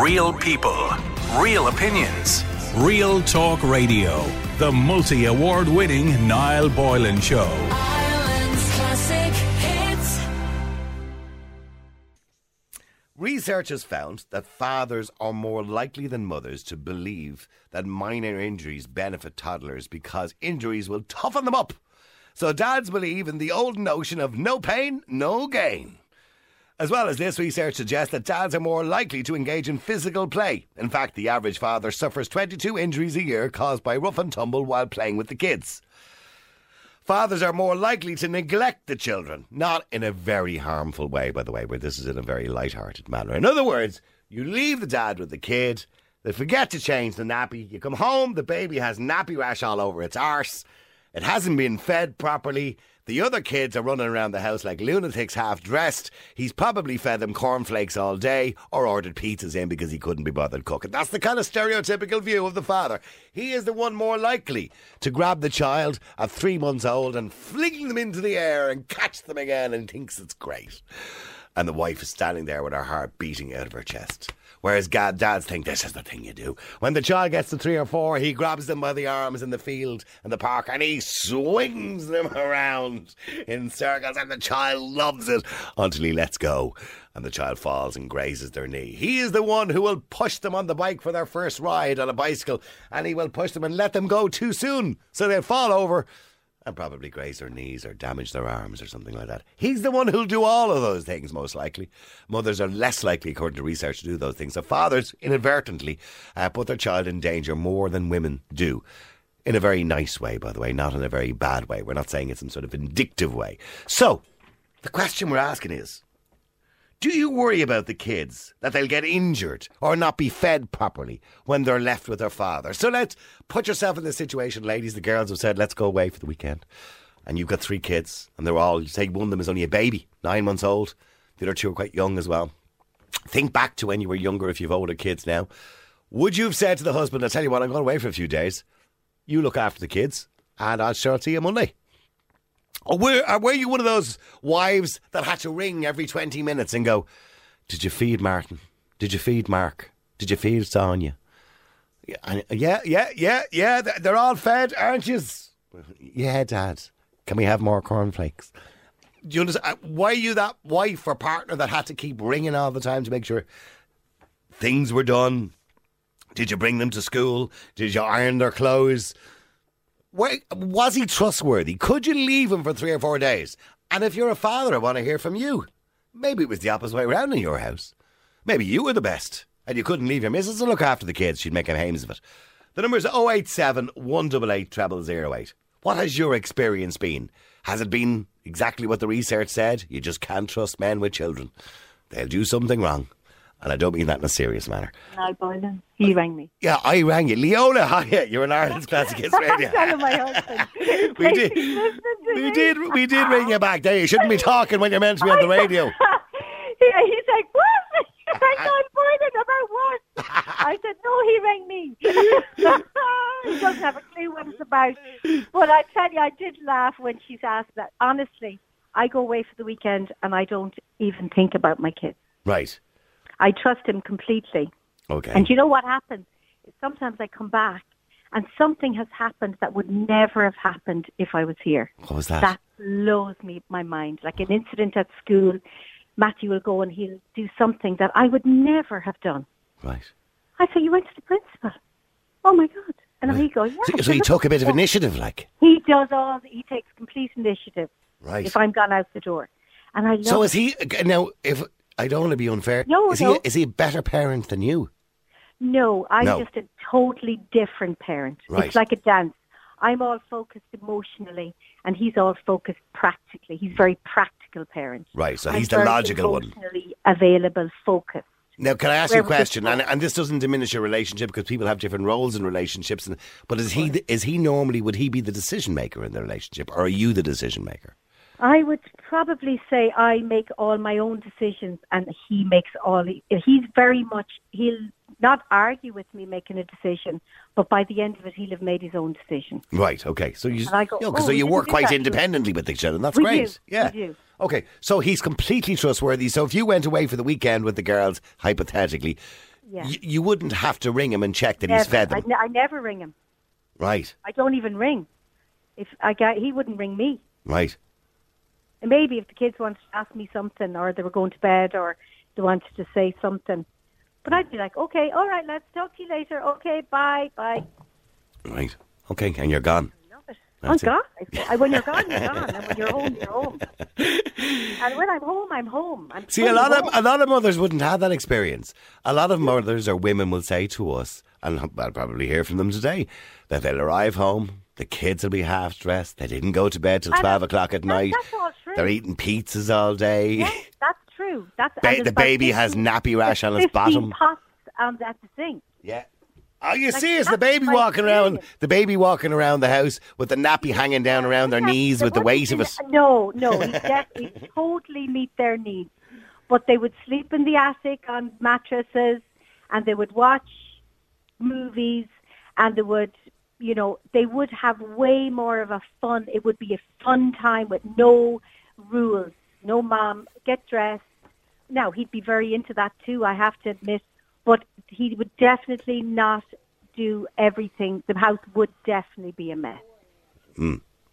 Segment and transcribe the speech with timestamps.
[0.00, 0.88] Real people,
[1.36, 2.44] real opinions.
[2.76, 4.24] Real Talk Radio.
[4.56, 7.46] The multi award winning Niall Boylan Show.
[7.70, 10.18] Ireland's classic hits.
[13.18, 18.86] Research has found that fathers are more likely than mothers to believe that minor injuries
[18.86, 21.74] benefit toddlers because injuries will toughen them up.
[22.32, 25.98] So dads believe in the old notion of no pain, no gain.
[26.82, 30.26] As well as this, research suggests that dads are more likely to engage in physical
[30.26, 30.66] play.
[30.76, 34.64] In fact, the average father suffers 22 injuries a year caused by rough and tumble
[34.64, 35.80] while playing with the kids.
[37.04, 41.44] Fathers are more likely to neglect the children, not in a very harmful way, by
[41.44, 43.36] the way, but this is in a very light-hearted manner.
[43.36, 45.86] In other words, you leave the dad with the kid,
[46.24, 49.80] they forget to change the nappy, you come home, the baby has nappy rash all
[49.80, 50.64] over its arse,
[51.14, 52.76] it hasn't been fed properly,
[53.06, 56.10] the other kids are running around the house like lunatics half dressed.
[56.34, 60.30] He's probably fed them cornflakes all day or ordered pizzas in because he couldn't be
[60.30, 60.92] bothered cooking.
[60.92, 63.00] That's the kind of stereotypical view of the father.
[63.32, 67.32] He is the one more likely to grab the child at three months old and
[67.32, 70.82] fling them into the air and catch them again and thinks it's great.
[71.56, 74.32] And the wife is standing there with her heart beating out of her chest.
[74.62, 76.56] Whereas gad- dads think this is the thing you do.
[76.78, 79.50] When the child gets to three or four, he grabs them by the arms in
[79.50, 83.14] the field and the park and he swings them around
[83.46, 85.42] in circles and the child loves it
[85.76, 86.74] until he lets go
[87.14, 88.92] and the child falls and grazes their knee.
[88.92, 91.98] He is the one who will push them on the bike for their first ride
[91.98, 95.26] on a bicycle and he will push them and let them go too soon so
[95.26, 96.06] they'll fall over
[96.64, 99.42] and probably graze their knees or damage their arms or something like that.
[99.56, 101.90] He's the one who'll do all of those things, most likely.
[102.28, 104.54] Mothers are less likely, according to research, to do those things.
[104.54, 105.98] So fathers, inadvertently,
[106.36, 108.84] uh, put their child in danger more than women do.
[109.44, 111.82] In a very nice way, by the way, not in a very bad way.
[111.82, 113.58] We're not saying it's in some sort of vindictive way.
[113.88, 114.22] So,
[114.82, 116.02] the question we're asking is
[117.02, 121.20] do you worry about the kids that they'll get injured or not be fed properly
[121.44, 122.72] when they're left with their father?
[122.72, 123.16] So let's
[123.48, 124.94] put yourself in this situation, ladies.
[124.94, 126.64] The girls have said, let's go away for the weekend.
[127.26, 129.68] And you've got three kids, and they're all, say, one of them is only a
[129.68, 130.94] baby, nine months old.
[131.38, 132.52] The other two are quite young as well.
[133.26, 135.48] Think back to when you were younger if you've older kids now.
[136.10, 138.06] Would you have said to the husband, I'll tell you what, I'm going away for
[138.06, 138.62] a few days.
[139.26, 141.74] You look after the kids, and I'll sure see you Monday.
[142.84, 146.42] Or were, or were you one of those wives that had to ring every 20
[146.42, 147.06] minutes and go,
[147.68, 148.58] Did you feed Martin?
[148.98, 149.92] Did you feed Mark?
[150.18, 151.16] Did you feed Sonia?
[152.06, 153.80] Yeah, and- yeah, yeah, yeah, yeah.
[153.82, 155.20] They're all fed, aren't you?
[155.98, 156.82] Yeah, Dad.
[157.26, 158.52] Can we have more cornflakes?
[159.26, 159.78] Do you understand?
[159.82, 162.80] uh, Why are you that wife or partner that had to keep ringing all the
[162.80, 163.44] time to make sure
[164.52, 165.52] things were done?
[166.34, 167.52] Did you bring them to school?
[167.76, 169.14] Did you iron their clothes?
[170.14, 171.74] Where, was he trustworthy?
[171.76, 173.56] Could you leave him for three or four days?
[173.90, 175.66] And if you're a father, I want to hear from you.
[176.12, 177.94] Maybe it was the opposite way around in your house.
[178.44, 181.14] Maybe you were the best, and you couldn't leave your missus to look after the
[181.14, 181.40] kids.
[181.40, 182.20] She'd make a hames of it.
[182.74, 184.74] The number is 087 188
[185.24, 185.54] 0008.
[185.82, 187.30] What has your experience been?
[187.62, 189.84] Has it been exactly what the research said?
[189.88, 191.52] You just can't trust men with children.
[192.10, 193.06] They'll do something wrong.
[193.62, 194.90] And I don't mean that in a serious manner.
[195.16, 195.82] Niall Boylan.
[195.94, 196.50] He rang me.
[196.60, 197.36] Yeah, I rang you.
[197.36, 199.70] Leona, hi, you're in Ireland's Classic Hits Radio.
[199.96, 200.68] My husband.
[201.18, 203.98] We did, we did, we did ring you back there.
[203.98, 205.84] You shouldn't be talking when you're meant to be on the radio.
[206.80, 208.06] yeah, he's like, what?
[208.26, 210.00] You rang Niall Boylan about what?
[210.66, 211.96] I said, no, he rang me.
[213.44, 214.94] he doesn't have a clue what it's about.
[215.52, 217.92] But I tell you, I did laugh when she's asked that.
[218.00, 218.58] Honestly,
[218.94, 222.16] I go away for the weekend and I don't even think about my kids.
[222.44, 222.78] Right.
[223.42, 224.70] I trust him completely.
[225.10, 225.32] Okay.
[225.34, 226.24] And you know what happens?
[226.80, 227.84] Sometimes I come back
[228.32, 231.90] and something has happened that would never have happened if I was here.
[231.98, 232.40] what was that?
[232.40, 234.20] That blows me my mind.
[234.22, 235.58] Like an incident at school,
[236.16, 239.44] Matthew will go and he'll do something that I would never have done.
[239.82, 240.06] Right.
[240.60, 241.72] I say, you went to the principal.
[242.44, 242.94] Oh my God.
[243.22, 243.96] And he goes, oh, yeah.
[243.96, 245.48] So, so he took a bit of initiative, like.
[245.60, 247.88] He does all, he takes complete initiative
[248.20, 248.46] Right.
[248.46, 249.48] if I'm gone out the door.
[249.94, 250.74] And I love So is he
[251.04, 251.28] now?
[251.44, 251.62] If
[251.98, 253.34] I don't want to be unfair, No, is no.
[253.34, 254.90] he is he a better parent than you?
[255.60, 256.42] No, I'm No.
[256.42, 258.38] just a totally different parent.
[258.48, 258.66] Right.
[258.66, 259.34] It's like a dance.
[259.80, 261.54] I'm all focused emotionally,
[261.84, 263.56] and he's all focused practically.
[263.56, 265.06] He's a very practical parent.
[265.14, 265.38] Right.
[265.38, 266.52] So I'm he's the very logical one.
[267.04, 268.26] Available, focused.
[268.58, 269.66] Now, can I ask you a Where would this question?
[269.66, 273.06] And, and this doesn't diminish your relationship because people have different roles in relationships.
[273.06, 273.16] And,
[273.48, 276.70] but is he is he normally would he be the decision maker in the relationship,
[276.70, 277.96] or are you the decision maker?
[278.40, 283.04] I would probably say I make all my own decisions, and he makes all.
[283.28, 284.26] He's very much.
[284.50, 284.78] He'll
[285.20, 287.20] not argue with me making a decision,
[287.54, 289.60] but by the end of it, he'll have made his own decision.
[289.72, 290.04] Right.
[290.04, 290.32] Okay.
[290.32, 292.68] So you, And I go, you know, "Oh, so you work quite that." independently with
[292.68, 292.96] each other.
[292.96, 293.46] and That's We great.
[293.46, 293.90] do, Yeah.
[293.92, 294.16] we do.
[294.40, 294.64] Okay.
[294.80, 296.28] So he's completely trustworthy.
[296.28, 299.16] So if you went away for the weekend with the girls, hypothetically,
[299.70, 299.84] Yeah.
[299.84, 301.90] y- you wouldn't have to ring him and check that he's Never.
[301.90, 302.30] fed I, them.
[302.30, 303.14] ne- I never ring him.
[303.78, 305.06] Right, I don't even ring.
[305.76, 307.20] If I got, he wouldn't ring me.
[307.44, 307.76] right.
[308.82, 311.38] And maybe if the kids wanted to ask me something, or they were going to
[311.38, 311.96] bed, or
[312.36, 313.64] they wanted to say something,
[314.24, 316.42] but I'd be like, okay, all right, let's talk to you later.
[316.42, 317.64] Okay, bye, bye.
[318.44, 318.74] Right.
[319.10, 319.92] Okay, and you're gone.
[320.10, 320.36] Love it.
[320.60, 320.84] That's.
[320.84, 321.46] I'm gone.
[321.48, 322.50] I, when you're gone, you're gone.
[322.50, 323.58] And when you're home, you're home.
[323.98, 326.08] and when I'm home, I'm home.
[326.12, 328.74] I'm See, a lot of a lot of mothers wouldn't have that experience.
[329.04, 332.56] A lot of mothers or women will say to us, and I'll probably hear from
[332.58, 333.06] them today,
[333.48, 337.02] that they'll arrive home, the kids will be half dressed, they didn't go to bed
[337.02, 338.76] till And twelve o'clock at night, that's all true.
[338.76, 341.46] they're eating pizzas all day, Yes, that's true.
[341.56, 344.10] That's Ba- the baby has nappy rash on its 15 bottom.
[344.10, 344.40] pots
[344.78, 345.62] um, at the sink.
[345.82, 346.04] Yeah.
[346.64, 349.98] Oh, you Like, see, it's the baby walking around, the baby walking around the house
[350.16, 353.58] with the nappy hanging down around their knees with the weight of any- No, no,
[353.60, 355.90] he definitely totally meet their needs.
[356.48, 359.22] But they would sleep in the attic on mattresses,
[359.70, 360.46] and they would watch
[361.40, 362.06] movies,
[362.56, 363.12] and they would,
[363.58, 366.26] you know, they would have way more of a fun.
[366.32, 368.40] It would be a fun time with no
[368.90, 369.32] rules.
[369.62, 371.02] No, mom, get dressed.
[371.68, 373.24] Now he'd be very into that too.
[373.24, 374.02] I have to admit,
[374.44, 376.44] but he would definitely not
[376.94, 378.02] do everything.
[378.06, 379.80] The house would definitely be a mess.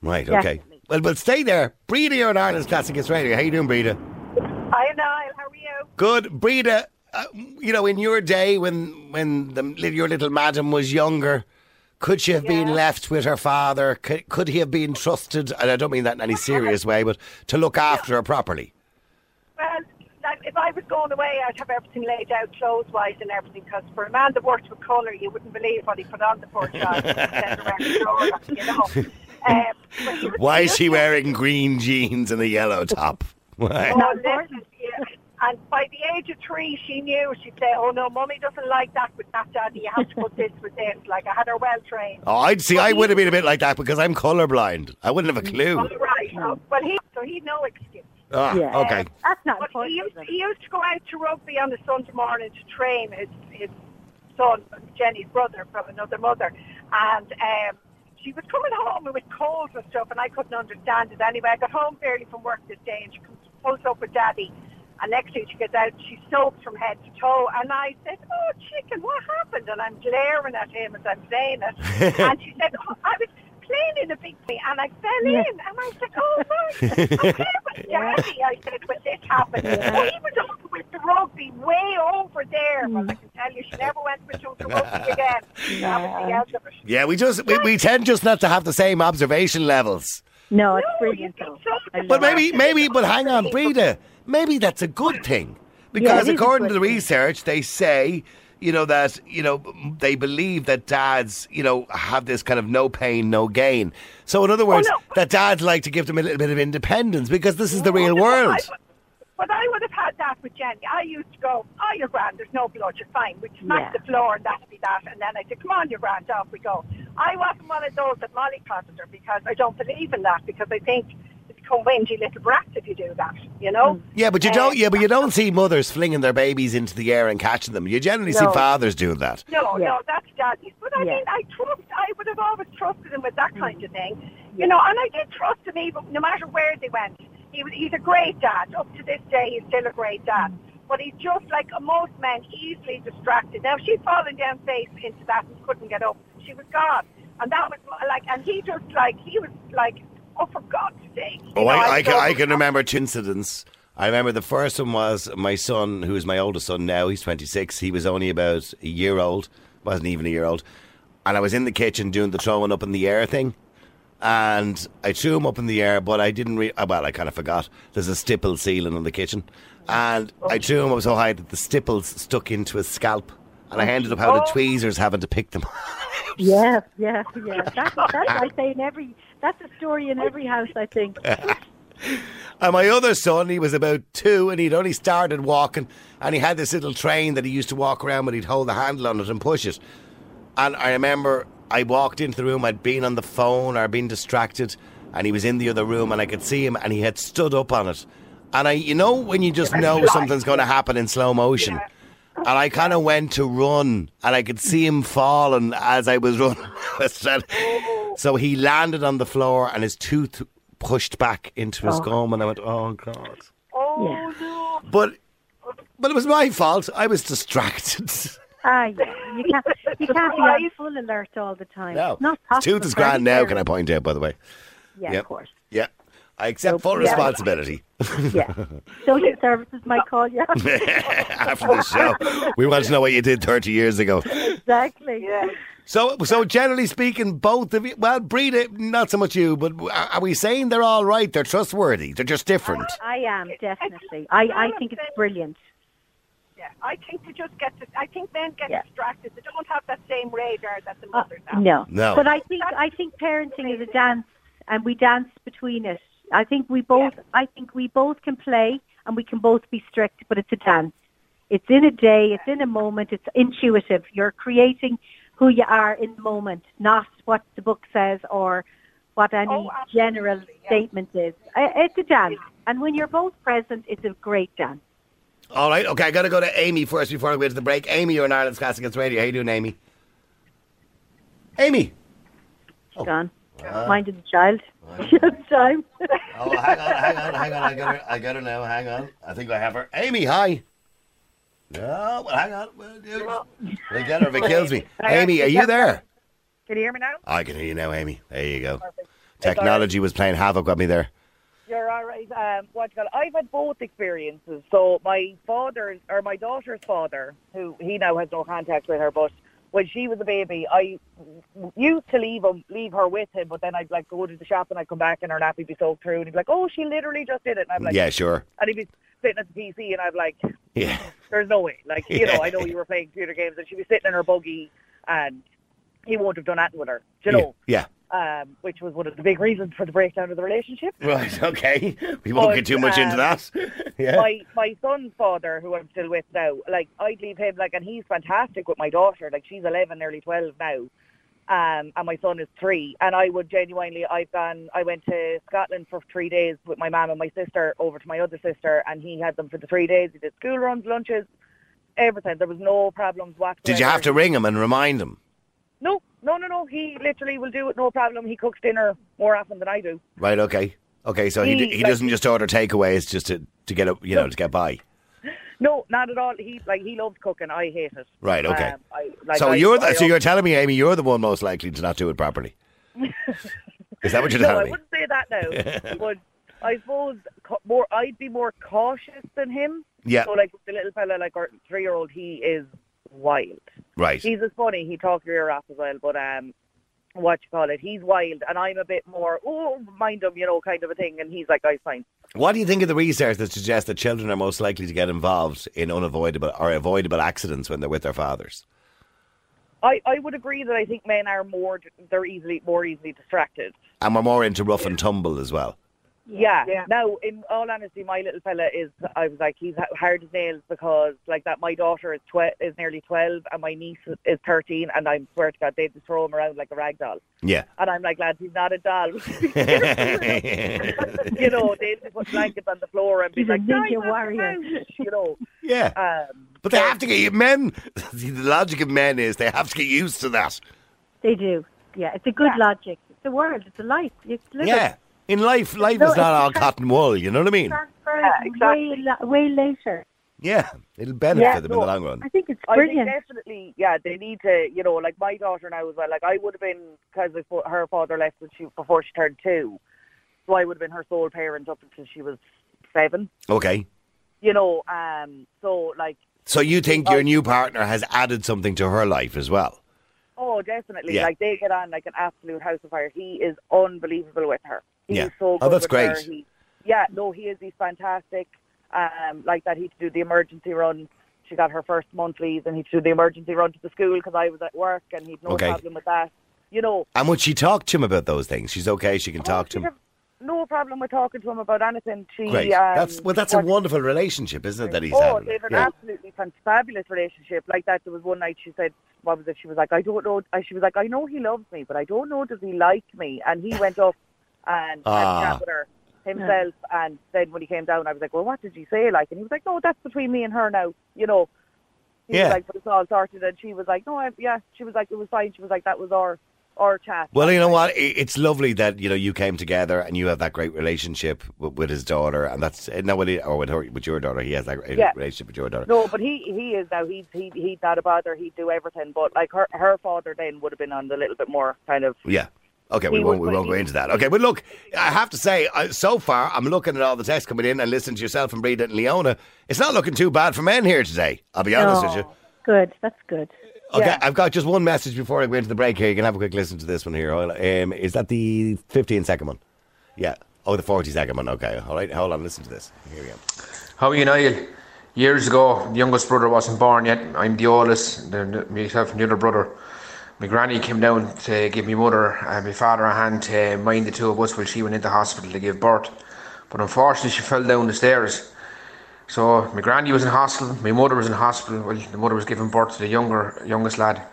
[0.02, 0.56] Right, okay.
[0.56, 0.82] Definitely.
[0.90, 1.76] Well, well, stay there.
[1.88, 3.36] Breda, you're on Ireland's Classic Hits Radio.
[3.36, 3.96] How you doing, Breda?
[4.72, 5.32] Hi, Niall.
[5.38, 5.88] How are you?
[5.98, 6.88] Good, Breda.
[7.14, 11.44] Uh, you know, in your day, when when the, your little madam was younger,
[12.00, 13.96] could she have been left with her father?
[14.02, 15.52] Could, could he have been trusted?
[15.60, 17.18] And I don't mean that in any serious way, but
[17.48, 18.74] to look after her properly.
[19.58, 19.68] Well,
[20.24, 23.64] like, if I was going away, I'd have everything laid out clothes-wise and everything.
[23.66, 26.40] Because for a man that works with colour, you wouldn't believe what he put on
[26.40, 27.04] the poor child.
[27.04, 27.18] Send
[27.60, 29.12] around the floor, you know.
[29.48, 29.64] Um,
[30.06, 33.24] but he was- Why is she wearing green jeans and a yellow top?
[33.56, 33.94] Why?
[33.96, 34.69] Oh, listen, yeah.
[35.42, 37.34] And by the age of three, she knew.
[37.44, 39.82] She'd say, "Oh no, mummy doesn't like that with that, daddy.
[39.82, 42.24] You have to put this with this." Like I had her well trained.
[42.28, 42.78] Oh, I'd see.
[42.78, 44.96] I would have been a bit like that because I'm colourblind.
[45.02, 45.78] I wouldn't have a clue.
[45.78, 46.30] All right.
[46.38, 48.04] Oh, well, he so he no excuse.
[48.34, 48.78] Ah, Yeah.
[48.80, 49.06] okay.
[49.24, 50.16] That's not But he important.
[50.18, 53.30] used, he used to go out to rugby on a Sunday morning to train his
[53.50, 53.70] his
[54.38, 54.62] son,
[54.98, 56.52] Jenny's brother, from another mother,
[56.94, 57.78] and um,
[58.22, 61.50] she was coming home with colds and stuff, and I couldn't understand it anyway.
[61.54, 64.52] I got home early from work this day, and she comes pulls up with Daddy,
[65.02, 68.18] and next thing she gets out, she's soaked from head to toe, and I said,
[68.32, 72.54] "Oh, chicken, what happened?" And I'm glaring at him as I'm saying it, and she
[72.60, 73.30] said, oh, "I was."
[73.70, 76.98] Playing in a big play and I fell in and I said, Oh my I'm
[76.98, 79.68] there with Daddy I said when this happened.
[79.68, 82.90] Oh, he was over with the rugby way over there.
[82.90, 85.42] Well I can tell you she never went with him to rugby again.
[85.82, 86.76] That was the end.
[86.84, 90.24] Yeah, we just we, we tend just not to have the same observation levels.
[90.50, 91.60] No, it's No, brilliant you though.
[91.64, 92.08] think so?
[92.08, 94.00] But maybe maybe but hang on, Breda.
[94.30, 95.58] Maybe that's a good thing.
[95.92, 96.96] Because it is a according to the thing.
[96.96, 98.24] research, they say,
[98.60, 99.64] you know, that, you know,
[100.00, 103.92] they believe that dads, you know, have this kind of no pain, no gain.
[104.26, 104.98] So in other oh, words, no.
[105.16, 107.92] that dads like to give them a little bit of independence because this is the
[107.92, 108.58] real Oh, no, world.
[108.72, 108.76] I
[109.36, 110.82] But I would have had that with Jenny.
[110.94, 113.40] I used to go, oh, you're grand, there's no blood, you're fine.
[113.42, 114.00] We'd smack Yeah.
[114.00, 115.12] the floor and that'd be that.
[115.12, 116.86] And then I'd say, come on, you're grand, off we go.
[117.18, 120.68] I wasn't one of those that mollycoddled her because I don't believe in that because
[120.72, 121.18] I think you
[121.70, 124.02] become whingy little brats if you do that, you know?
[124.16, 124.78] Yeah, but you Uh, don't.
[124.78, 127.88] Yeah, but you don't see mothers flinging their babies into the air and catching them.
[127.88, 129.44] You generally see fathers doing that.
[129.50, 129.86] No, Yeah.
[129.86, 130.74] no, that's daddy's.
[130.80, 131.16] But I Yeah.
[131.16, 131.82] mean, I trust.
[131.96, 134.80] I would have always trusted him with that kind of thing, you know.
[134.84, 137.20] And I did trust him even no matter where they went.
[137.52, 138.74] He was, he's a great dad.
[138.76, 140.52] Up to this day, he's still a great dad.
[140.88, 143.62] But he's just like most men, easily distracted.
[143.64, 146.18] Now she'd fallen down face into that and couldn't get up.
[146.46, 147.06] She was gone,
[147.40, 149.98] and that was like, and he just like he was like,
[150.40, 151.42] oh for God's sake.
[151.42, 153.66] Oh, you Oh, know, I, I, can, I can remember two incidents.
[153.98, 157.10] I remember the first one was my son, who is my oldest son now.
[157.10, 157.80] He's 26.
[157.80, 159.50] He was only about a year old,
[159.84, 160.64] wasn't even a year old.
[161.26, 163.54] And I was in the kitchen doing the throwing up in the air thing.
[164.22, 166.58] And I threw him up in the air, but I didn't.
[166.58, 167.70] Re- well, I kind of forgot.
[167.94, 169.44] There's a stipple ceiling in the kitchen,
[169.88, 170.60] and I oh.
[170.60, 173.32] threw him up so high that the stipples stuck into his scalp,
[173.72, 174.40] and I ended up having oh.
[174.40, 174.52] the Oh.
[174.52, 175.64] tweezers having to pick them.
[176.38, 177.62] Yeah, yeah, yeah.
[177.76, 179.16] That's, that's I say in every.
[179.42, 180.70] That's a story in every house.
[180.76, 181.18] I think.
[182.62, 185.88] And my other son, he was about two and he'd only started walking
[186.20, 188.36] and he had this little train that he used to walk around with.
[188.36, 189.80] He'd hold the handle on it and push it.
[190.58, 194.10] And I remember I walked into the room, I'd been on the phone or been
[194.10, 194.76] distracted,
[195.14, 197.18] and he was in the other room and I could see him and he had
[197.18, 198.06] stood up on it.
[198.52, 201.80] And I, you know, when you just know something's going to happen in slow motion.
[202.36, 206.18] And I kind of went to run and I could see him falling as I
[206.18, 206.58] was running.
[208.28, 210.42] I was trying- so he landed on the floor and his tooth
[210.80, 212.04] pushed back into his Oh.
[212.04, 213.38] gum and I went, oh God.
[213.74, 214.32] Oh Yeah.
[214.40, 214.82] no.
[214.92, 215.14] But,
[216.00, 216.90] but it was my fault.
[216.96, 218.10] I was distracted.
[218.66, 219.06] Ah, yeah.
[219.38, 219.66] You can't,
[220.00, 221.96] you can't be on full alert all the time.
[221.96, 222.18] No.
[222.20, 222.74] Not His possible.
[222.80, 224.34] tooth is Very grand now, can I point out, by the way?
[225.00, 225.20] Yeah, Yep.
[225.22, 225.50] of course.
[225.72, 225.88] Yeah.
[226.38, 227.10] I accept full Yeah.
[227.10, 227.84] responsibility
[228.34, 228.54] Yeah.
[229.06, 230.42] Social services might call you.
[230.42, 232.52] after the show.
[232.58, 234.18] We want to know what you did 30 years ago.
[234.26, 235.24] exactly.
[235.24, 235.48] Yeah.
[235.90, 240.08] So, so generally speaking, both of you, well, Breda, not so much you, but are
[240.14, 241.34] are we saying they're all right?
[241.34, 242.14] They're trustworthy.
[242.14, 242.86] They're just different.
[243.02, 244.28] I am, definitely.
[244.30, 245.58] I, I think it's brilliant.
[246.60, 247.74] Yeah, I think they just get.
[247.80, 248.84] To, I think men get Yeah.
[248.84, 249.32] distracted.
[249.36, 251.60] They don't have that same radar that the Uh, mothers have.
[251.64, 251.88] no.
[251.90, 252.16] No.
[252.16, 254.28] But I think I think parenting is a dance,
[254.68, 256.02] and we dance between it.
[256.32, 257.16] I think we both.
[257.34, 260.20] I think we both can play, and we can both be strict.
[260.30, 260.94] But it's a dance.
[261.50, 262.34] It's in a day.
[262.36, 263.08] It's in a moment.
[263.12, 264.04] It's intuitive.
[264.14, 265.00] You're creating
[265.40, 268.66] who you are in the moment, not what the book says or
[269.14, 270.68] what any Oh, general yeah.
[270.68, 271.34] statement is.
[271.56, 274.82] It's a dance, and when you're both present, it's a great dance.
[275.52, 277.62] All right, okay, I got to go to Amy first before I go to the
[277.62, 277.90] break.
[277.90, 279.20] Amy, you're in Ireland's Classics Radio.
[279.22, 279.78] How you doing, Amy?
[281.58, 281.94] Amy.
[282.96, 283.00] Oh.
[283.00, 283.32] She's gone.
[283.66, 283.86] Ah.
[283.88, 284.62] Minding the child.
[285.00, 285.84] It's time.
[286.38, 287.64] Oh, hang on, hang on, hang on.
[287.64, 288.02] I got her.
[288.10, 288.64] I got her now.
[288.64, 289.10] Hang on.
[289.26, 289.90] I think I have her.
[289.94, 290.64] Amy, hi.
[291.72, 292.70] No, well, hang on.
[292.76, 294.86] Well, get her if it kills me.
[295.04, 296.04] Amy, are you there?
[296.66, 297.14] Can you hear me now?
[297.26, 298.22] I can hear you now, Amy.
[298.30, 298.80] There you go.
[299.40, 301.10] Technology was playing havoc with me there.
[301.68, 302.30] You're all right.
[302.32, 303.12] Um, what you call it?
[303.14, 304.64] I've had both experiences.
[304.72, 309.12] So my father's or my daughter's father, who he now has no contact with her,
[309.12, 309.32] but
[309.72, 310.98] when she was a baby, I
[311.76, 314.46] used to leave him, leave her with him, but then I'd like go to the
[314.46, 316.50] shop and I'd come back and her nappy be soaked through, and he'd be like,
[316.50, 318.46] "Oh, she literally just did it," and I'm like, yeah, sure.
[318.60, 318.88] and he'd be
[319.22, 320.36] sitting at the PC, and I'm like,
[320.76, 321.00] Yeah.
[321.30, 323.78] "There's no way." Like, you know, I know you were playing computer games, and she'd
[323.78, 324.72] be sitting in her buggy,
[325.08, 325.44] and
[326.06, 327.56] he won't have done that with her, do you know?
[327.68, 327.86] Yeah.
[328.12, 330.96] Um, which was one of the big reasons for the breakdown of the relationship.
[331.00, 331.96] Right, okay.
[332.24, 333.52] We won't But, get too much into um, that.
[334.00, 334.16] Yeah.
[334.16, 337.84] my my son's father, who I'm still with now, like I'd leave him like, and
[337.84, 339.30] he's fantastic with my daughter.
[339.32, 340.80] Like she's eleven, nearly twelve now,
[341.50, 342.96] um, and my son is three.
[343.02, 346.90] And I would genuinely, I've gone, I went to Scotland for three days with my
[346.90, 349.68] mum and my sister over to my other sister, and he had them for the
[349.68, 350.12] three days.
[350.14, 351.26] He did school runs, lunches,
[351.98, 352.36] everything.
[352.38, 353.66] There was no problems whatsoever.
[353.66, 355.18] Did you have to ring him and remind him?
[355.82, 356.66] No, no, no, no.
[356.66, 358.26] He literally will do it, no problem.
[358.26, 360.00] He cooks dinner more often than I do.
[360.18, 360.76] Right, okay.
[361.10, 363.96] Okay, so he, He, he like- doesn't just order takeaways just to, to get a,
[364.02, 364.80] you know, to get by.
[365.60, 366.34] No, not at all.
[366.38, 367.50] He like he loves cooking.
[367.52, 368.08] I hate it.
[368.22, 368.70] Right, okay.
[368.70, 371.20] Um, I, like, so I- you're I so you're telling me, Amy, you're the one
[371.20, 372.56] most likely to not do it properly.
[374.04, 374.70] Is that what you're no, telling me?
[374.70, 375.96] I wouldn't say that now.
[376.00, 376.18] but
[376.62, 377.18] I suppose
[377.66, 377.86] more.
[377.92, 379.84] I'd be more cautious than him.
[380.06, 380.24] Yeah.
[380.26, 382.66] So like the little fella, like our three-year-old, he is
[383.12, 383.60] wild.
[383.98, 384.22] Right.
[384.22, 384.86] He's as funny.
[384.86, 385.96] He talks your ear off as well.
[386.02, 386.54] But um,
[387.14, 387.80] what you call it?
[387.80, 389.40] He's wild, and I'm a bit more.
[389.46, 391.18] Oh, mind him, you know, kind of a thing.
[391.20, 392.06] And he's like, I fine.
[392.36, 394.94] What do you think of the research that suggests that children are most likely to
[394.94, 398.66] get involved in unavoidable or avoidable accidents when they're with their fathers?
[399.82, 401.80] I, I would agree that I think men are more.
[402.10, 403.74] They're easily more easily distracted.
[404.02, 405.78] And we're more into rough and tumble as well.
[406.32, 406.64] Yeah.
[406.68, 406.86] Yeah.
[406.88, 408.92] Now, in all honesty, my little fella is.
[409.16, 412.76] I was like, he's hard as nails because, like, that my daughter is twe- is
[412.78, 416.06] nearly twelve and my niece is- is thirteen, and I swear to God, they just
[416.06, 417.18] throw him around like a rag doll.
[417.42, 417.64] Yeah.
[417.78, 419.08] And I'm like, lads, he's not a doll.
[421.40, 423.98] you know, they'll just put blankets on the floor and be He's like, ninja "Dive
[423.98, 424.56] off the warrior."
[425.00, 425.38] You know.
[425.64, 426.26] yeah.
[426.32, 427.74] Um, But they have to get men.
[428.14, 430.60] The logic of men is they have to get used to that.
[431.22, 431.66] They do.
[431.96, 433.00] Yeah, it's a good logic.
[433.10, 433.64] It's a world.
[433.66, 434.12] It's a life.
[434.26, 434.96] It's live it.
[435.30, 435.34] Yeah.
[435.34, 437.16] In life, life No, is not all cotton wool.
[437.16, 437.70] You know what I mean?
[437.70, 439.06] Transfer Yeah, exactly.
[439.22, 440.06] way, way later.
[440.42, 440.70] Yeah.
[440.98, 442.22] It'll benefit Yeah, them in the long run.
[442.24, 443.10] I think it's I think brilliant.
[443.10, 446.10] definitely, yeah, they need to, you know, like my daughter now as well.
[446.10, 446.82] Like I would have been
[447.12, 447.32] because
[447.66, 449.80] her father left when she before she turned two,
[450.48, 452.38] so I would have been her sole parent up until she was
[452.94, 453.30] seven.
[453.50, 453.86] Okay.
[454.42, 458.90] You know, um, so like, So you think your new partner has added something to
[458.90, 459.82] her life as well?
[460.40, 461.24] Oh, definitely, Yeah.
[461.24, 463.12] like they get on like an absolute house of fire.
[463.14, 464.82] He is unbelievable with her.
[465.08, 465.30] He's Yeah.
[465.38, 466.10] so Oh, that's with great.
[466.12, 466.22] Her.
[466.22, 466.46] He,
[466.86, 467.58] yeah, no, he is.
[467.60, 468.48] He's fantastic.
[468.92, 471.08] Um, like that, he'd do the emergency run.
[471.48, 474.34] She got her first monthlies, and he'd do the emergency run to the school because
[474.36, 475.68] I was at work, and he'd no Okay.
[475.68, 476.32] problem with that.
[476.72, 478.72] You know, And would she talk to him about those things?
[478.72, 479.18] She's okay.
[479.18, 479.96] She can Oh, talk to him.
[480.42, 482.26] No problem with talking to him about anything.
[482.38, 482.72] She, Great.
[482.74, 483.34] Um, that's well.
[483.36, 484.92] That's a wonderful relationship, isn't it?
[484.92, 485.46] That he's Oh, having.
[485.48, 485.88] they have an Yeah.
[485.88, 487.66] absolutely fabulous relationship.
[487.68, 488.94] Like that, there was one night she said,
[489.24, 491.26] "What was it?" She was like, "I don't know." uh, She was like, "I know
[491.26, 494.16] he loves me, but I don't know does he like me." And he went up
[494.66, 495.18] and Ah.
[495.18, 495.88] had a chat with her
[496.26, 496.74] himself.
[496.92, 499.28] And then when he came down, I was like, "Well, what did you say?" Like,
[499.32, 501.50] and he was like, "No, that's between me and her now." You know.
[502.30, 502.44] He Yeah.
[502.46, 504.96] was like, "But it's all sorted." And she was like, "No, I, yeah." She was
[504.96, 506.40] like, "It was fine." She was like, "That was our
[506.80, 507.30] or chat.
[507.34, 507.92] Well, you know what?
[507.96, 511.74] It's lovely that you know you came together and you have that great relationship with,
[511.74, 514.40] with his daughter, and that's eh, no, with it- or with her, with your daughter.
[514.42, 515.12] He has that great Yeah.
[515.16, 515.86] relationship with your daughter.
[515.88, 517.06] No, but he he is now.
[517.06, 518.34] He's he he's not a bother.
[518.36, 519.12] He'd do everything.
[519.14, 522.04] But like her her father then would have been on the little bit more kind
[522.06, 522.16] of.
[522.26, 522.48] Yeah.
[522.92, 524.10] Okay, we won't, we won't go into that.
[524.10, 524.64] Okay, but look,
[524.98, 527.92] I have to say, so far, I'm looking at all the texts coming in and
[527.92, 529.38] listening to yourself and Breda and Leona.
[529.68, 532.26] It's not looking too bad for men here today, I'll be honest with you.
[532.66, 532.92] Good.
[533.02, 533.48] That's good.
[533.94, 534.18] Okay, Yeah.
[534.22, 536.10] I've got just one message before I go into the break here.
[536.10, 537.34] You can have a quick listen to this one here.
[537.34, 539.60] Um, is that the 15 second one?
[540.16, 540.36] Yeah.
[540.66, 541.50] Oh, the 40 second one.
[541.50, 541.82] Okay.
[541.88, 542.12] All right.
[542.12, 542.44] Hold on.
[542.44, 542.92] Listen to this.
[543.12, 543.36] Here we go.
[543.98, 544.68] How are you, Niall?
[545.16, 547.20] Years ago, the youngest brother wasn't born yet.
[547.36, 549.70] I'm the oldest, the, the- myself and the other brother.
[550.38, 554.06] My granny came down to give my mother and my father a hand to mind
[554.06, 556.10] the two of us while she went into hospital to give birth.
[556.70, 558.52] But unfortunately, she fell down the stairs.
[559.30, 561.84] So my granny was in hospital, my mother was in hospital.
[561.84, 564.24] Well, the mother was giving birth to the younger, youngest lad.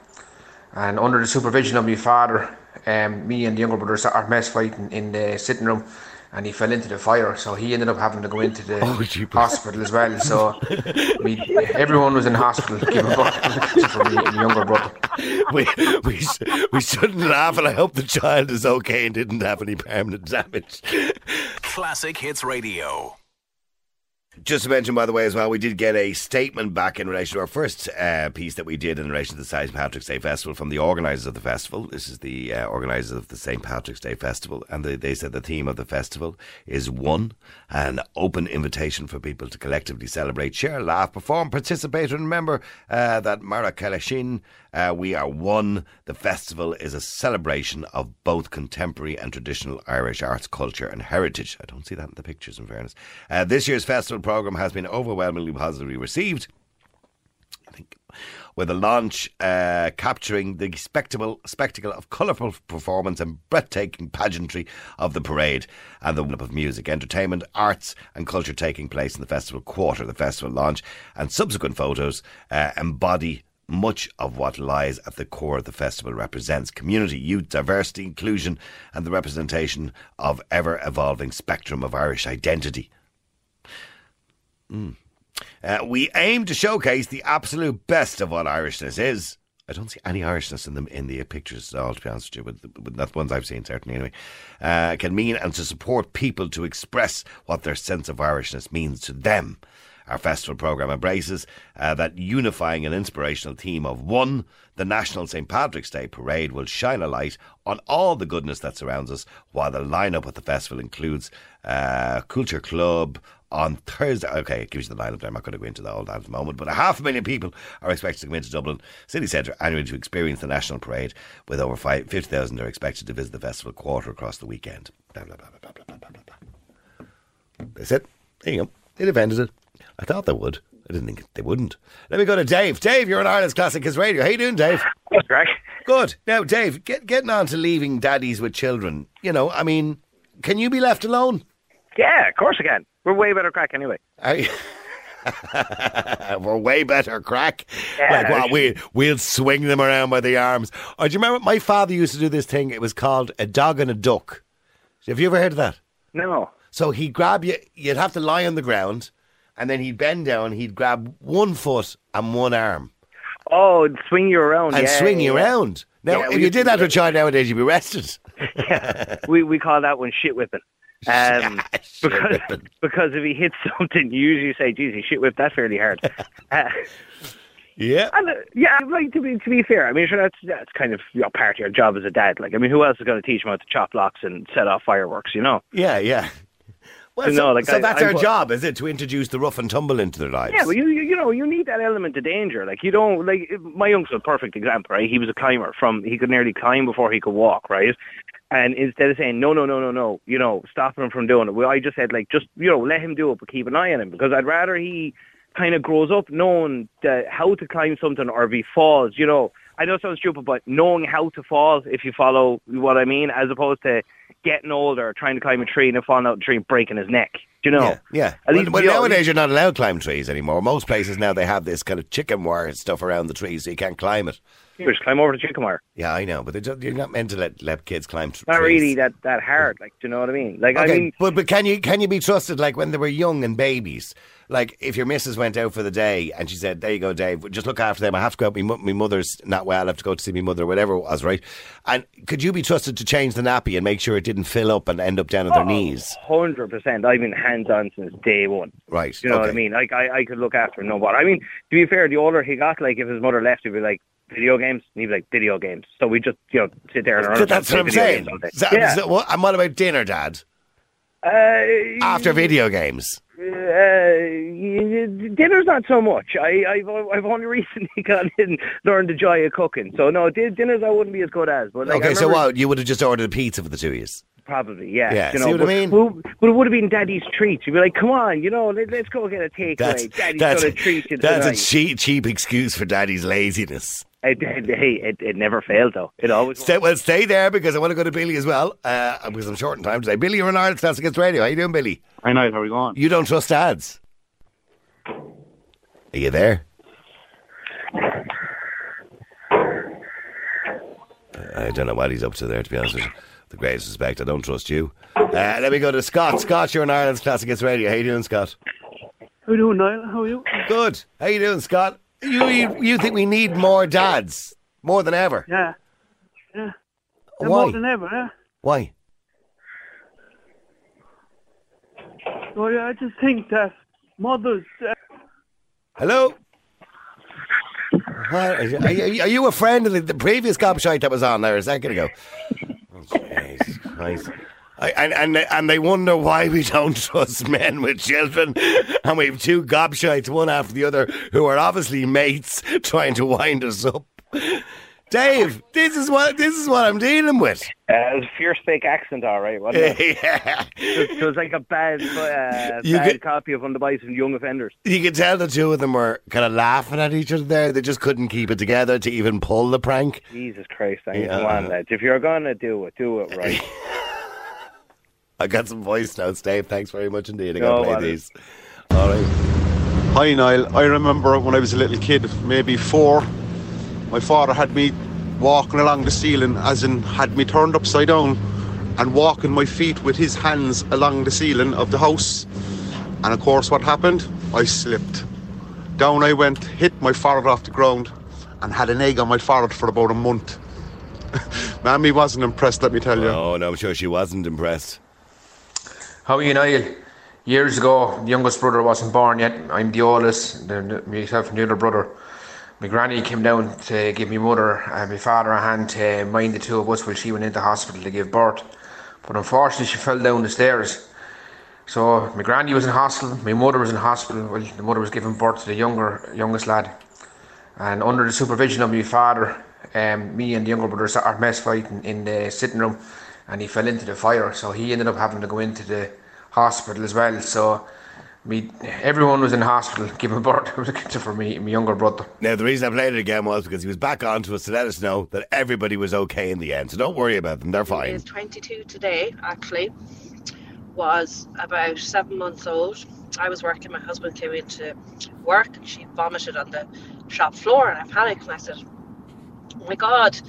[0.72, 2.48] And under the supervision of my father,
[2.86, 5.84] um, me and the younger brother sat our mess fighting in the sitting room,
[6.32, 7.36] and he fell into the fire.
[7.36, 9.04] So he ended up having to go into the Oh,
[9.38, 10.18] hospital as well.
[10.20, 10.58] So
[11.20, 11.42] me,
[11.74, 13.36] everyone was in hospital giving birth,
[13.76, 14.92] except for me and the younger brother.
[15.52, 15.66] we,
[16.04, 16.26] we,
[16.72, 20.24] we shouldn't laugh, and I hope the child is okay and didn't have any permanent
[20.24, 20.80] damage.
[21.62, 23.16] Classic Hits Radio.
[24.44, 27.08] Just to mention, by the way, as well, we did get a statement back in
[27.08, 29.72] relation to our first uh, piece that we did in relation to the St.
[29.72, 31.84] Patrick's Day Festival from the organisers of the festival.
[31.86, 33.62] This is the uh, organisers of the St.
[33.62, 37.32] Patrick's Day Festival, and they, they said the theme of the festival is one,
[37.70, 43.20] an open invitation for people to collectively celebrate, share, laugh, perform, participate, and remember uh,
[43.20, 44.42] that Mara Kalashin,
[44.74, 45.86] uh, we are one.
[46.04, 51.56] The festival is a celebration of both contemporary and traditional Irish arts, culture, and heritage.
[51.58, 52.94] I don't see that in the pictures, in fairness.
[53.30, 56.48] Uh, this year's festival programme has been overwhelmingly positively received.
[57.68, 57.94] I think,
[58.56, 64.66] with a launch uh, capturing the spectacle, spectacle of colourful performance and breathtaking pageantry
[64.98, 65.68] of the parade
[66.02, 70.04] and the lineup of music, entertainment, arts and culture taking place in the festival quarter.
[70.04, 70.82] The festival launch
[71.14, 76.14] and subsequent photos uh, embody much of what lies at the core of the festival
[76.14, 78.58] represents community, youth, diversity, inclusion,
[78.92, 82.90] and the representation of ever evolving spectrum of Irish identity.
[85.62, 89.38] Uh, we aim to showcase the absolute best of what Irishness is.
[89.68, 92.36] I don't see any Irishness in them in the pictures at all, to be honest
[92.36, 94.12] with you, but not the ones I've seen, certainly anyway.
[94.60, 99.00] Uh, can mean and to support people to express what their sense of Irishness means
[99.02, 99.58] to them.
[100.08, 104.44] Our festival programme embraces uh, that unifying and inspirational theme of one.
[104.76, 105.48] The National St.
[105.48, 109.70] Patrick's Day Parade will shine a light on all the goodness that surrounds us, while
[109.70, 111.30] the lineup at the festival includes
[111.64, 113.18] uh, Culture Club,
[113.52, 114.28] on Thursday.
[114.28, 115.28] Okay, it gives you the lineup there.
[115.28, 117.00] I'm not going to go into the whole that at the moment, but a half
[117.00, 120.46] a million people are expected to come into Dublin City Centre annually to experience the
[120.46, 121.14] National Parade,
[121.48, 124.90] with over 50,000 are expected to visit the festival quarter across the weekend.
[125.14, 127.06] Blah, blah, blah,
[127.74, 128.06] That's it.
[128.40, 128.70] There you go.
[128.98, 129.50] It ended it.
[129.98, 130.58] I thought they would.
[130.88, 131.76] I didn't think they wouldn't.
[132.10, 132.80] Let me go to Dave.
[132.80, 134.22] Dave, you're on Ireland's Classic Hits Radio.
[134.22, 134.82] How you doing, Dave?
[135.10, 135.48] That's great.
[135.84, 136.14] Good.
[136.26, 139.06] Now, Dave, get, getting on to leaving daddies with children.
[139.22, 139.98] You know, I mean,
[140.42, 141.44] can you be left alone?
[141.96, 142.86] Yeah, of course I can.
[143.04, 143.98] We're way better crack anyway.
[146.40, 147.66] We're way better crack.
[147.98, 148.22] Yeah.
[148.22, 148.50] like what?
[148.50, 150.70] We we'll swing them around by the arms.
[150.98, 152.70] Or do you remember my father used to do this thing?
[152.70, 154.42] It was called a dog and a duck.
[155.06, 155.80] Have you ever heard of that?
[156.12, 156.50] No.
[156.70, 157.56] So he'd grab you.
[157.74, 159.10] You'd have to lie on the ground,
[159.56, 160.52] and then he'd bend down.
[160.52, 162.92] He'd grab one foot and one arm
[163.50, 164.74] Oh, swing you around.
[164.74, 165.44] and yeah, swing you yeah.
[165.44, 165.84] around.
[166.02, 168.16] Now, Yeah, if you did that to a child nowadays, you'd be arrested.
[168.56, 170.60] Yeah, we we call that one shit whipping.
[171.08, 172.40] Um, Shit because
[172.82, 176.00] because if he hits something, you usually say, "Geez, he shit whipped that fairly hard."
[176.50, 176.64] uh,
[177.76, 178.08] Yeah.
[178.14, 180.94] and, uh, yeah, like to be to be fair, I mean, sure, that's that's kind
[180.94, 182.40] of your part of your job as a dad.
[182.40, 184.46] Like, I mean, who else is going to teach him how to chop locks and
[184.54, 185.34] set off fireworks?
[185.34, 185.62] You know?
[185.72, 186.30] Yeah, yeah.
[187.16, 189.40] Well, so, like so I- that's I our put- job, is it, to introduce the
[189.40, 190.52] rough and tumble into their lives?
[190.54, 192.66] Yeah, but you, you you know you need that element of danger.
[192.66, 195.08] Like you don't like my uncle's a perfect example, right?
[195.08, 197.94] He was a climber from he could nearly climb before he could walk, right?
[198.50, 201.48] And instead of saying no, no, no, no, no, you know, stopping him from doing
[201.48, 203.66] it, well, I just said like just you know let him do it, but keep
[203.66, 205.14] an eye on him because I'd rather he
[205.56, 209.26] kind of grows up knowing the, how to climb something or if he falls, you
[209.26, 209.52] know.
[209.78, 213.04] I know it sounds stupid, but knowing how to fall, if you follow what I
[213.04, 214.02] mean, as opposed to
[214.46, 216.66] getting older, trying to climb a tree and then falling out of the tree and
[216.66, 217.32] breaking his neck.
[217.62, 217.82] Do you know?
[217.82, 218.26] Yeah, yeah.
[218.26, 220.62] At Well, least, well, you know, nowadays you're not allowed to climb trees anymore.
[220.62, 223.70] Most places now they have this kind of chicken wire stuff around the trees, so
[223.70, 224.40] you can't climb it.
[224.78, 225.64] You just climb over the chicken.
[225.94, 228.32] Yeah, I know, but just- you're not meant to let let kids climb.
[228.32, 228.80] Tr- Not trees.
[228.80, 229.78] really that that hard.
[229.80, 230.58] Like, do you know what I mean?
[230.60, 232.98] Like, I Okay, mean, but but can you can you be trusted like when they
[232.98, 234.14] were young and babies?
[234.48, 237.12] Like if your missus went out for the day and she said, "There you go,
[237.12, 237.50] Dave.
[237.50, 238.14] Just look after them.
[238.14, 238.56] I have to go out.
[238.56, 239.82] My, my mother's not well.
[239.84, 241.42] I have to go to see my mother, or whatever it was, right?"
[241.86, 244.70] And could you be trusted to change the nappy and make sure it didn't fill
[244.70, 246.14] up and end up down at their oh, knees?
[246.20, 247.04] hundred percent.
[247.04, 248.70] I've been hands on since day one.
[248.88, 249.20] Right.
[249.20, 249.72] You know what I mean?
[249.72, 251.16] Like, I, I could look after him, no bother.
[251.18, 253.72] I mean, to be fair, the older he got, like, if his mother left, he'd
[253.72, 255.84] be like, video games, and he'd be like, video games.
[256.00, 258.28] So we just, you know, sit there and But that's what I'm saying.
[258.52, 258.94] So- yeah.
[258.94, 260.42] so what, and what about dinner, Dad?
[261.24, 261.28] uh,
[262.02, 263.20] After video games.
[263.38, 263.42] Uh,
[265.34, 266.36] dinner's not so much.
[266.40, 269.92] I, I've I've only recently gone in and learned the joy of cooking.
[269.96, 271.70] So no, dinners I wouldn't be as good as.
[271.72, 272.56] But like, okay, so what?
[272.56, 274.06] You would have just ordered a pizza for the two of you.
[274.46, 275.12] Probably, yeah.
[275.12, 275.90] Yeah, you see know, what I but, mean?
[275.90, 277.66] But, but it would have been Daddy's treat.
[277.66, 280.16] You'd be like, come on, you know, let, let's go get a That's takeaway.
[280.16, 284.04] Daddy's that's, going to treat you that's a cheap cheap excuse for Daddy's laziness.
[284.22, 286.12] It, it, hey, it, it never failed though.
[286.18, 286.60] It always.
[286.60, 288.76] Stay, well, stay there because I want to go to Billy as well.
[288.84, 290.16] Uh, because I'm short in time today.
[290.16, 291.42] Billy, you're on Ireland's Classic Hits Radio.
[291.42, 292.02] How are you doing, Billy?
[292.22, 292.96] I know how are we going.
[292.96, 294.00] You don't trust dads.
[295.06, 296.64] Are you there?
[301.56, 303.10] I don't know what he's up to there, to be honest with you.
[303.48, 304.90] The greatest respect, I don't trust you.
[305.14, 306.40] Uh, let me go to Scott.
[306.40, 307.88] Scott, you're on Ireland's Classic Hits Radio.
[307.88, 308.56] How you doing, Scott?
[309.20, 310.04] How you doing, Niall?
[310.10, 310.44] How are you?
[310.68, 311.04] Good.
[311.20, 312.00] How you doing, Scott?
[312.22, 314.54] You, you, you think we need more dads?
[314.82, 315.44] More than ever?
[315.48, 315.74] Yeah.
[316.54, 316.72] Yeah.
[317.38, 317.48] Why?
[317.48, 318.28] More than ever, yeah.
[318.62, 318.92] Why?
[322.56, 323.72] Yeah, I just think that
[324.18, 324.64] mothers.
[324.82, 324.94] Uh,
[325.96, 326.34] Hello?
[328.32, 331.22] Are you, are you- are you a friend of the, the previous gobshite that was
[331.22, 332.08] on there a second ago?
[332.94, 334.30] Oh, Jesus Christ.
[334.78, 338.54] I, and, and, they- and they wonder why we don't trust men with children.
[339.04, 343.24] And we have two gobshites, one after the other, who are obviously mates trying to
[343.24, 344.04] wind us up.
[345.10, 347.62] Dave, this is what this is what I'm dealing with.
[347.88, 350.18] Uh, a fierce fake accent, all right, wasn't it?
[350.22, 350.64] yeah.
[350.76, 354.10] It was like a bad, uh, You bad could- copy of On the Bites of
[354.10, 354.74] Young Offenders.
[354.84, 357.70] You could tell the two of them were kind of laughing at each other there.
[357.70, 360.22] They just couldn't keep it together to even pull the prank.
[360.32, 361.28] Jesus Christ, I mean, Yeah.
[361.38, 361.88] come on, lads.
[361.92, 363.60] If you're gonna do it, do it right.
[365.38, 366.66] I got some voice notes, Dave.
[366.66, 367.56] Thanks very much indeed.
[367.56, 368.30] I got to play these.
[368.90, 369.24] All right.
[370.14, 373.22] Hi Niall, I remember when I was a little kid, maybe four,
[374.10, 374.92] my father had me
[375.40, 378.36] walking along the ceiling, as in had me turned upside down
[378.98, 382.46] and walking my feet with his hands along the ceiling of the house.
[383.24, 384.26] And of course, what happened?
[384.54, 385.24] I slipped.
[385.96, 388.10] Down I went, hit my forehead off the ground,
[388.62, 390.58] and had an egg on my forehead for about a month.
[391.84, 393.28] Mammy wasn't impressed, let me tell you.
[393.28, 395.00] Oh, no, I'm sure she wasn't impressed.
[396.24, 396.82] How are you, Niall?
[397.44, 399.52] Years ago, the youngest brother wasn't born yet.
[399.70, 402.08] I'm the oldest, the, myself and the other brother.
[402.78, 406.52] My granny came down to give my mother and my father a hand to mind
[406.52, 408.62] the two of us while she went into hospital to give birth.
[409.26, 411.08] But unfortunately, she fell down the stairs.
[411.86, 414.46] So my granny was in hospital, my mother was in hospital.
[414.48, 416.90] Well, the mother was giving birth to the younger, youngest lad.
[417.78, 419.56] And under the supervision of my father,
[419.94, 422.98] um, me and the younger brother started mess fighting in the sitting room,
[423.48, 424.52] and he fell into the fire.
[424.52, 426.10] So he ended up having to go into the
[426.50, 427.40] hospital as well.
[427.40, 427.86] So
[428.46, 432.26] me, everyone was in hospital giving birth except for me, and my younger brother.
[432.40, 434.64] Now, the reason I played it again was because he was back on to us
[434.64, 436.90] to let us know that everybody was okay in the end.
[436.90, 437.72] So don't worry about them.
[437.72, 438.10] They're fine.
[438.10, 439.90] is 22 today, actually.
[440.94, 443.04] Was about seven months old.
[443.38, 444.94] I was working, my husband came into
[445.44, 446.86] work and she vomited on the
[447.28, 448.76] shop floor and I panicked and I said,
[449.74, 450.40] Oh my God,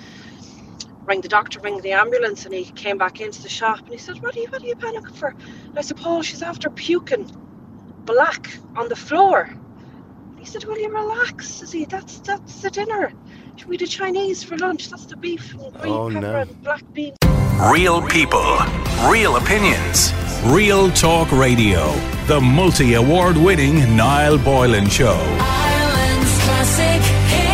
[1.05, 2.45] ring the doctor, ring the ambulance.
[2.45, 4.65] And he came back into the shop and he said, What are you, what are
[4.65, 5.35] you panicking for?
[5.65, 7.29] And I said, Paul, she's after puking
[8.07, 9.53] black on the floor.
[10.39, 11.47] He said, Will you relax?
[11.49, 13.11] Says he, That's that's the dinner.
[13.57, 14.89] Should we did Chinese for lunch.
[14.89, 16.35] That's the beef and green Oh, pepper no.
[16.41, 17.17] and black beans.
[17.71, 18.57] Real people,
[19.09, 20.11] real opinions.
[20.45, 21.91] Real Talk Radio.
[22.27, 25.17] The multi award winning Niall Boylan Show.
[25.39, 27.46] Ireland's classic hits.